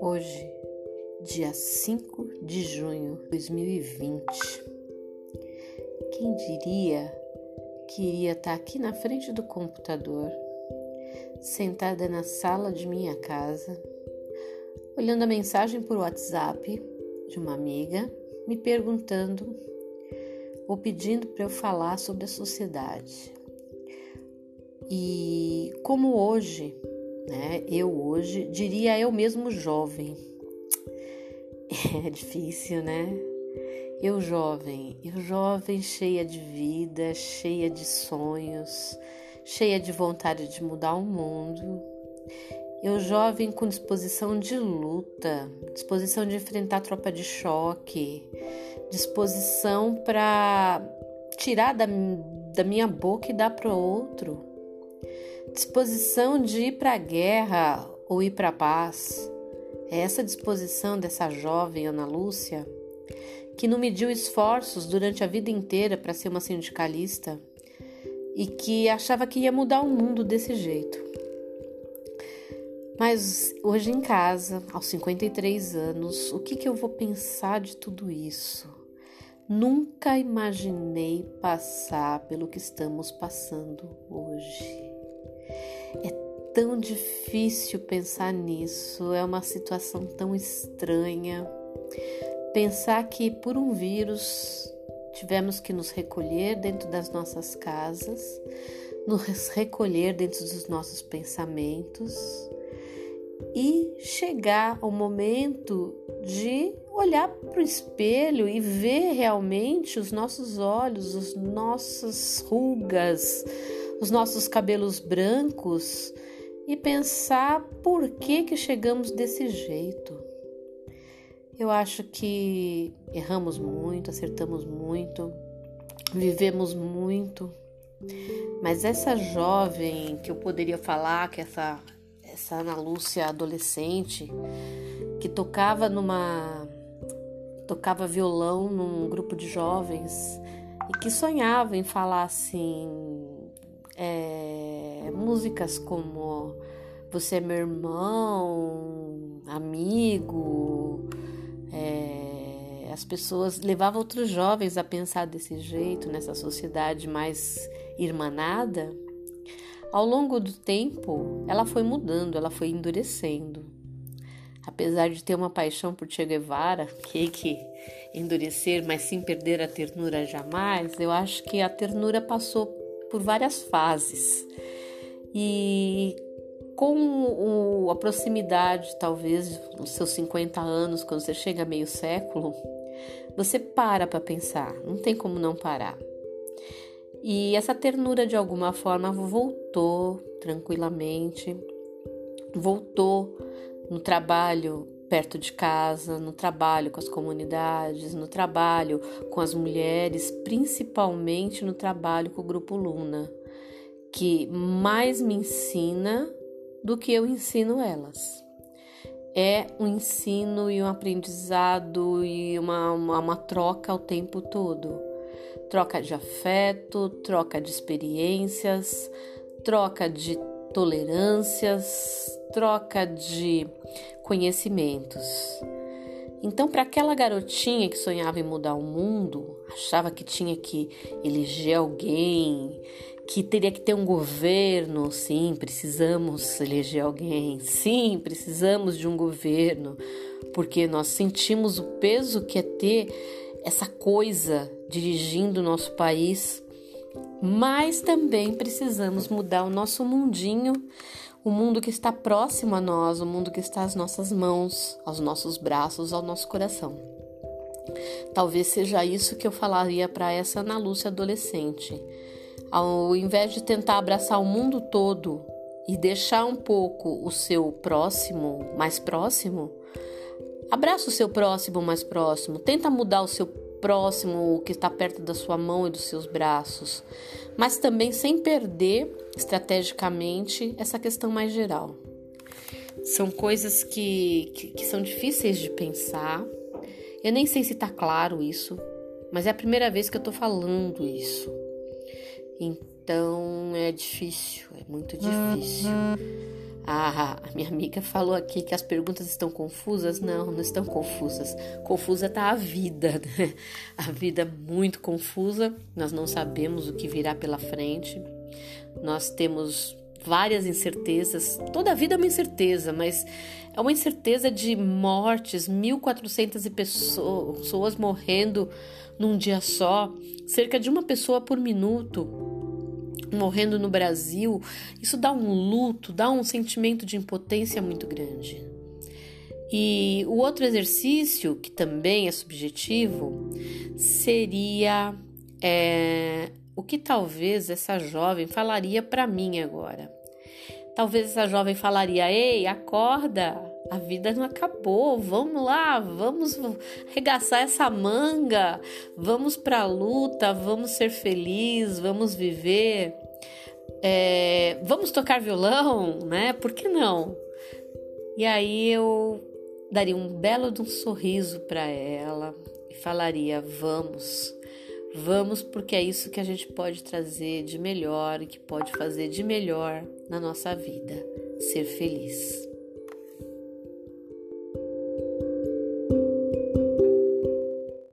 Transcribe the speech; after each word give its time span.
Hoje, 0.00 0.54
dia 1.22 1.52
5 1.52 2.24
de 2.42 2.62
junho 2.62 3.16
de 3.24 3.28
2020. 3.28 4.24
Quem 6.12 6.34
diria 6.36 7.12
que 7.88 8.02
iria 8.02 8.32
estar 8.32 8.54
aqui 8.54 8.78
na 8.78 8.94
frente 8.94 9.30
do 9.32 9.42
computador, 9.42 10.32
sentada 11.40 12.08
na 12.08 12.22
sala 12.22 12.72
de 12.72 12.86
minha 12.86 13.14
casa, 13.16 13.78
olhando 14.96 15.24
a 15.24 15.26
mensagem 15.26 15.82
por 15.82 15.98
WhatsApp 15.98 16.82
de 17.28 17.38
uma 17.38 17.52
amiga, 17.52 18.10
me 18.48 18.56
perguntando 18.56 19.54
ou 20.66 20.78
pedindo 20.78 21.26
para 21.26 21.44
eu 21.44 21.50
falar 21.50 21.98
sobre 21.98 22.24
a 22.24 22.28
sociedade. 22.28 23.39
E 24.90 25.72
como 25.82 26.16
hoje 26.16 26.74
né? 27.30 27.62
Eu 27.68 27.96
hoje 28.06 28.44
diria 28.46 28.98
eu 28.98 29.12
mesmo 29.12 29.50
jovem. 29.50 30.16
É 32.04 32.10
difícil, 32.10 32.82
né? 32.82 33.16
Eu 34.02 34.20
jovem, 34.20 34.96
eu 35.04 35.20
jovem 35.20 35.80
cheia 35.80 36.24
de 36.24 36.38
vida, 36.40 37.14
cheia 37.14 37.70
de 37.70 37.84
sonhos, 37.84 38.98
cheia 39.44 39.78
de 39.78 39.92
vontade 39.92 40.48
de 40.48 40.64
mudar 40.64 40.94
o 40.94 41.02
mundo. 41.02 41.80
Eu 42.82 42.98
jovem 42.98 43.52
com 43.52 43.68
disposição 43.68 44.36
de 44.36 44.58
luta, 44.58 45.48
disposição 45.72 46.26
de 46.26 46.34
enfrentar 46.34 46.80
tropa 46.80 47.12
de 47.12 47.22
choque, 47.22 48.28
disposição 48.90 49.94
para 49.94 50.82
tirar 51.36 51.72
da, 51.72 51.86
da 52.52 52.64
minha 52.64 52.88
boca 52.88 53.30
e 53.30 53.34
dar 53.34 53.50
para 53.50 53.72
outro 53.72 54.49
disposição 55.52 56.40
de 56.40 56.60
ir 56.60 56.72
para 56.72 56.92
a 56.92 56.98
guerra 56.98 57.88
ou 58.08 58.22
ir 58.22 58.30
para 58.30 58.48
a 58.48 58.52
paz. 58.52 59.30
É 59.90 59.98
essa 60.00 60.22
disposição 60.22 60.98
dessa 60.98 61.28
jovem 61.30 61.86
Ana 61.86 62.06
Lúcia, 62.06 62.66
que 63.56 63.68
não 63.68 63.78
mediu 63.78 64.10
esforços 64.10 64.86
durante 64.86 65.24
a 65.24 65.26
vida 65.26 65.50
inteira 65.50 65.96
para 65.96 66.14
ser 66.14 66.28
uma 66.28 66.40
sindicalista 66.40 67.40
e 68.36 68.46
que 68.46 68.88
achava 68.88 69.26
que 69.26 69.40
ia 69.40 69.52
mudar 69.52 69.82
o 69.82 69.88
mundo 69.88 70.24
desse 70.24 70.54
jeito. 70.54 70.98
Mas 72.98 73.54
hoje 73.62 73.90
em 73.90 74.00
casa, 74.00 74.62
aos 74.72 74.86
53 74.86 75.74
anos, 75.74 76.32
o 76.32 76.38
que, 76.38 76.54
que 76.54 76.68
eu 76.68 76.74
vou 76.74 76.90
pensar 76.90 77.60
de 77.60 77.76
tudo 77.76 78.10
isso? 78.10 78.68
Nunca 79.48 80.18
imaginei 80.18 81.24
passar 81.40 82.20
pelo 82.28 82.46
que 82.46 82.58
estamos 82.58 83.10
passando 83.10 83.88
hoje. 84.08 84.89
É 86.02 86.10
tão 86.54 86.78
difícil 86.78 87.80
pensar 87.80 88.32
nisso, 88.32 89.12
é 89.12 89.24
uma 89.24 89.42
situação 89.42 90.06
tão 90.06 90.34
estranha. 90.34 91.48
Pensar 92.52 93.08
que 93.08 93.30
por 93.30 93.56
um 93.56 93.72
vírus 93.72 94.72
tivemos 95.14 95.60
que 95.60 95.72
nos 95.72 95.90
recolher 95.90 96.56
dentro 96.56 96.88
das 96.88 97.10
nossas 97.10 97.54
casas, 97.54 98.40
nos 99.06 99.48
recolher 99.48 100.14
dentro 100.14 100.40
dos 100.40 100.68
nossos 100.68 101.02
pensamentos 101.02 102.14
e 103.54 103.94
chegar 103.98 104.78
ao 104.80 104.90
momento 104.90 105.94
de 106.22 106.74
olhar 106.92 107.28
para 107.28 107.60
o 107.60 107.62
espelho 107.62 108.48
e 108.48 108.60
ver 108.60 109.12
realmente 109.12 109.98
os 109.98 110.12
nossos 110.12 110.58
olhos, 110.58 111.16
as 111.16 111.34
nossas 111.34 112.44
rugas, 112.48 113.44
os 114.00 114.10
nossos 114.10 114.48
cabelos 114.48 114.98
brancos 114.98 116.12
e 116.66 116.76
pensar 116.76 117.62
por 117.82 118.08
que 118.10 118.44
que 118.44 118.56
chegamos 118.56 119.10
desse 119.10 119.48
jeito. 119.48 120.18
Eu 121.58 121.70
acho 121.70 122.04
que 122.04 122.94
erramos 123.12 123.58
muito, 123.58 124.08
acertamos 124.08 124.64
muito, 124.64 125.30
vivemos 126.14 126.72
muito, 126.72 127.52
mas 128.62 128.84
essa 128.84 129.14
jovem 129.16 130.16
que 130.22 130.30
eu 130.30 130.36
poderia 130.36 130.78
falar, 130.78 131.30
que 131.30 131.40
essa 131.40 131.78
essa 132.32 132.56
Ana 132.56 132.76
Lúcia 132.76 133.26
adolescente 133.26 134.30
que 135.20 135.28
tocava 135.28 135.88
numa 135.88 136.68
tocava 137.66 138.06
violão 138.06 138.68
num 138.70 139.08
grupo 139.08 139.36
de 139.36 139.48
jovens 139.48 140.40
e 140.88 140.98
que 140.98 141.10
sonhava 141.10 141.76
em 141.76 141.82
falar 141.82 142.22
assim 142.22 142.88
músicas 145.30 145.78
como 145.78 146.56
Você 147.12 147.36
é 147.36 147.40
meu 147.40 147.56
irmão, 147.56 149.40
amigo. 149.46 151.08
É, 151.72 152.88
as 152.92 153.04
pessoas 153.04 153.60
levavam 153.60 154.00
outros 154.00 154.28
jovens 154.28 154.76
a 154.76 154.82
pensar 154.82 155.26
desse 155.26 155.60
jeito, 155.60 156.08
nessa 156.08 156.34
sociedade 156.34 157.08
mais 157.08 157.58
irmanada. 157.96 158.92
Ao 159.92 160.04
longo 160.04 160.40
do 160.40 160.52
tempo, 160.52 161.44
ela 161.46 161.64
foi 161.64 161.84
mudando, 161.84 162.36
ela 162.36 162.50
foi 162.50 162.68
endurecendo. 162.68 163.64
Apesar 164.66 165.10
de 165.10 165.22
ter 165.22 165.36
uma 165.36 165.50
paixão 165.50 165.94
por 165.94 166.10
Che 166.10 166.24
Guevara, 166.24 166.86
que 166.86 167.28
que 167.28 167.56
endurecer, 168.12 168.84
mas 168.84 169.02
sem 169.02 169.20
perder 169.20 169.60
a 169.62 169.68
ternura 169.68 170.26
jamais, 170.26 170.98
eu 170.98 171.10
acho 171.10 171.44
que 171.44 171.60
a 171.60 171.68
ternura 171.68 172.20
passou 172.20 172.66
por 173.10 173.20
várias 173.20 173.62
fases. 173.62 174.46
E 175.34 176.16
com 176.76 176.94
o, 176.94 177.90
a 177.90 177.96
proximidade, 177.96 178.96
talvez, 178.98 179.58
dos 179.76 179.90
seus 179.90 180.10
50 180.10 180.60
anos, 180.60 181.04
quando 181.04 181.20
você 181.20 181.34
chega 181.34 181.62
a 181.62 181.66
meio 181.66 181.86
século, 181.86 182.54
você 183.36 183.58
para 183.58 184.06
para 184.06 184.20
pensar, 184.20 184.74
não 184.84 184.96
tem 184.96 185.14
como 185.14 185.38
não 185.38 185.54
parar. 185.54 185.98
E 187.22 187.54
essa 187.54 187.74
ternura, 187.74 188.26
de 188.26 188.34
alguma 188.34 188.72
forma, 188.72 189.12
voltou 189.12 190.16
tranquilamente, 190.40 191.54
voltou 192.54 193.36
no 193.90 194.00
trabalho 194.00 194.88
perto 195.10 195.36
de 195.36 195.52
casa, 195.52 196.18
no 196.18 196.32
trabalho 196.32 196.90
com 196.90 197.00
as 197.00 197.08
comunidades, 197.08 198.14
no 198.14 198.28
trabalho 198.28 199.00
com 199.28 199.40
as 199.40 199.52
mulheres, 199.52 200.30
principalmente 200.44 201.64
no 201.64 201.74
trabalho 201.74 202.30
com 202.30 202.40
o 202.40 202.44
Grupo 202.44 202.76
Luna, 202.76 203.30
que 204.12 204.46
mais 204.46 205.20
me 205.20 205.34
ensina 205.34 206.28
do 206.82 206.96
que 206.96 207.12
eu 207.12 207.26
ensino 207.26 207.80
elas. 207.80 208.44
É 209.34 209.66
um 209.78 209.86
ensino 209.86 210.70
e 210.70 210.82
um 210.82 210.86
aprendizado 210.86 212.24
e 212.24 212.58
uma, 212.58 212.92
uma, 212.92 213.18
uma 213.18 213.36
troca 213.36 213.94
o 213.94 213.98
tempo 213.98 214.40
todo. 214.40 215.00
Troca 215.68 216.02
de 216.02 216.12
afeto, 216.12 217.08
troca 217.22 217.60
de 217.60 217.70
experiências, 217.70 219.08
troca 219.62 220.08
de 220.08 220.36
tolerâncias, 220.74 222.28
troca 222.52 223.04
de 223.06 223.68
conhecimentos. 224.24 225.60
Então, 226.42 226.68
para 226.68 226.82
aquela 226.82 227.14
garotinha 227.14 227.88
que 227.88 227.98
sonhava 227.98 228.40
em 228.40 228.42
mudar 228.42 228.74
o 228.74 228.82
mundo, 228.82 229.58
achava 229.72 230.10
que 230.10 230.24
tinha 230.24 230.56
que 230.56 230.88
eleger 231.22 231.76
alguém, 231.76 232.80
que 233.32 233.42
teria 233.42 233.70
que 233.70 233.80
ter 233.80 233.94
um 233.94 234.04
governo. 234.04 235.10
Sim, 235.10 235.56
precisamos 235.58 236.60
eleger 236.60 237.04
alguém. 237.04 237.60
Sim, 237.60 238.20
precisamos 238.22 238.98
de 238.98 239.06
um 239.06 239.16
governo, 239.16 239.96
porque 240.52 240.86
nós 240.86 241.06
sentimos 241.06 241.78
o 241.78 241.84
peso 241.98 242.42
que 242.42 242.58
é 242.58 242.62
ter 242.62 243.08
essa 243.64 243.86
coisa 243.86 244.70
dirigindo 244.88 245.60
o 245.60 245.62
nosso 245.62 245.92
país 245.92 246.62
mas 247.42 248.02
também 248.02 248.52
precisamos 248.52 249.28
mudar 249.28 249.64
o 249.64 249.70
nosso 249.70 250.04
mundinho, 250.04 250.74
o 251.42 251.50
mundo 251.50 251.80
que 251.80 251.88
está 251.88 252.12
próximo 252.12 252.74
a 252.74 252.80
nós, 252.80 253.20
o 253.20 253.26
mundo 253.26 253.50
que 253.50 253.60
está 253.60 253.82
às 253.82 253.94
nossas 253.94 254.30
mãos, 254.30 254.98
aos 255.06 255.20
nossos 255.20 255.56
braços, 255.56 256.12
ao 256.12 256.20
nosso 256.20 256.46
coração. 256.48 256.94
Talvez 258.34 258.66
seja 258.66 259.04
isso 259.04 259.36
que 259.36 259.46
eu 259.46 259.50
falaria 259.50 260.06
para 260.06 260.30
essa 260.30 260.60
Ana 260.60 260.76
Lúcia 260.76 261.08
adolescente. 261.08 261.98
Ao 262.70 263.16
invés 263.16 263.52
de 263.52 263.62
tentar 263.62 263.98
abraçar 263.98 264.40
o 264.40 264.44
mundo 264.44 264.80
todo 264.80 265.44
e 265.88 265.96
deixar 265.96 266.44
um 266.44 266.54
pouco 266.54 267.26
o 267.26 267.30
seu 267.30 267.72
próximo 267.72 268.74
mais 268.76 268.98
próximo, 268.98 269.72
abraça 270.70 271.08
o 271.08 271.12
seu 271.12 271.28
próximo 271.28 271.82
mais 271.82 272.04
próximo, 272.04 272.60
tenta 272.60 272.88
mudar 272.88 273.22
o 273.22 273.28
seu 273.28 273.46
próximo, 273.80 274.54
o 274.54 274.60
que 274.60 274.72
está 274.72 274.88
perto 274.88 275.20
da 275.20 275.34
sua 275.34 275.58
mão 275.58 275.86
e 275.86 275.90
dos 275.90 276.02
seus 276.02 276.26
braços, 276.26 277.02
mas 277.56 277.78
também 277.78 278.12
sem 278.12 278.38
perder 278.38 279.10
estrategicamente 279.36 280.74
essa 280.78 280.98
questão 280.98 281.30
mais 281.30 281.52
geral. 281.52 281.96
São 283.02 283.30
coisas 283.30 283.82
que, 283.82 284.52
que, 284.54 284.68
que 284.68 284.84
são 284.84 285.02
difíceis 285.02 285.58
de 285.58 285.70
pensar. 285.70 286.44
Eu 287.24 287.32
nem 287.32 287.46
sei 287.46 287.64
se 287.64 287.72
está 287.72 287.88
claro 287.88 288.42
isso, 288.42 288.78
mas 289.32 289.46
é 289.46 289.50
a 289.50 289.54
primeira 289.54 289.90
vez 289.90 290.08
que 290.08 290.16
eu 290.16 290.20
estou 290.20 290.32
falando 290.32 291.04
isso. 291.04 291.50
Então, 292.60 293.72
é 293.74 293.90
difícil, 293.90 294.66
é 294.78 294.84
muito 294.86 295.16
difícil. 295.16 295.88
Ah, 296.86 297.38
a 297.42 297.54
minha 297.54 297.68
amiga 297.68 298.02
falou 298.02 298.34
aqui 298.34 298.62
que 298.62 298.74
as 298.74 298.82
perguntas 298.82 299.26
estão 299.28 299.50
confusas. 299.50 300.20
Não, 300.20 300.50
não 300.50 300.60
estão 300.60 300.84
confusas. 300.84 301.56
Confusa 301.84 302.26
está 302.26 302.50
a 302.50 302.54
vida, 302.54 303.22
né? 303.38 303.54
A 303.96 304.10
vida 304.12 304.42
é 304.42 304.44
muito 304.44 305.00
confusa. 305.00 305.74
Nós 305.96 306.12
não 306.12 306.26
sabemos 306.26 306.88
o 306.88 306.92
que 306.92 307.08
virá 307.08 307.34
pela 307.34 307.58
frente. 307.58 308.20
Nós 309.02 309.30
temos 309.30 309.96
várias 310.24 310.66
incertezas. 310.66 311.58
Toda 311.72 311.92
a 311.92 311.94
vida 311.94 312.14
é 312.14 312.16
uma 312.16 312.26
incerteza, 312.26 312.92
mas 312.92 313.24
é 313.74 313.80
uma 313.80 313.92
incerteza 313.92 314.50
de 314.50 314.76
mortes, 314.76 315.68
1.400 315.68 316.70
pessoas 316.74 317.96
morrendo 317.96 318.68
num 319.18 319.38
dia 319.38 319.60
só, 319.60 320.12
cerca 320.46 320.80
de 320.80 320.90
uma 320.90 321.02
pessoa 321.02 321.40
por 321.40 321.58
minuto 321.58 322.49
morrendo 323.32 323.78
no 323.78 323.88
Brasil, 323.88 324.60
isso 325.00 325.16
dá 325.16 325.32
um 325.32 325.52
luto, 325.52 326.12
dá 326.12 326.30
um 326.30 326.42
sentimento 326.42 327.04
de 327.06 327.16
impotência 327.16 327.80
muito 327.80 328.06
grande. 328.06 328.60
E 329.72 330.24
o 330.26 330.38
outro 330.38 330.64
exercício, 330.64 331.54
que 331.54 331.70
também 331.70 332.26
é 332.26 332.32
subjetivo, 332.32 333.50
seria 333.96 335.14
é, 335.62 336.50
o 336.74 336.82
que 336.82 336.98
talvez 336.98 337.70
essa 337.70 337.98
jovem 337.98 338.46
falaria 338.48 339.02
para 339.02 339.26
mim 339.26 339.60
agora. 339.60 340.10
Talvez 340.96 341.30
essa 341.30 341.46
jovem 341.46 341.74
falaria: 341.74 342.30
Ei, 342.32 342.66
acorda, 342.66 343.69
a 343.90 343.98
vida 343.98 344.32
não 344.32 344.44
acabou, 344.44 345.18
vamos 345.18 345.62
lá, 345.62 345.98
vamos 345.98 346.58
arregaçar 347.10 347.62
essa 347.62 347.90
manga, 347.90 348.80
vamos 349.16 349.56
para 349.56 349.80
a 349.80 349.86
luta, 349.86 350.54
vamos 350.54 350.92
ser 350.92 351.10
felizes, 351.10 351.98
vamos 351.98 352.34
viver. 352.34 353.12
É, 354.02 354.78
vamos 354.84 355.10
tocar 355.10 355.40
violão, 355.40 356.20
né? 356.20 356.52
Por 356.52 356.72
que 356.72 356.88
não? 356.88 357.36
E 358.36 358.46
aí 358.46 358.92
eu 358.92 359.40
daria 359.90 360.16
um 360.16 360.28
belo 360.28 360.70
de 360.70 360.80
um 360.80 360.86
sorriso 360.86 361.58
para 361.60 361.84
ela 361.84 362.54
e 362.88 362.94
falaria: 362.94 363.60
vamos, 363.60 364.54
vamos, 365.16 365.62
porque 365.62 365.96
é 365.96 366.02
isso 366.02 366.30
que 366.30 366.38
a 366.38 366.44
gente 366.44 366.68
pode 366.68 367.02
trazer 367.02 367.64
de 367.64 367.76
melhor 367.76 368.40
e 368.40 368.46
que 368.46 368.60
pode 368.60 368.92
fazer 368.92 369.28
de 369.28 369.42
melhor 369.42 370.04
na 370.28 370.38
nossa 370.38 370.76
vida, 370.76 371.26
ser 371.58 371.84
feliz. 371.84 372.69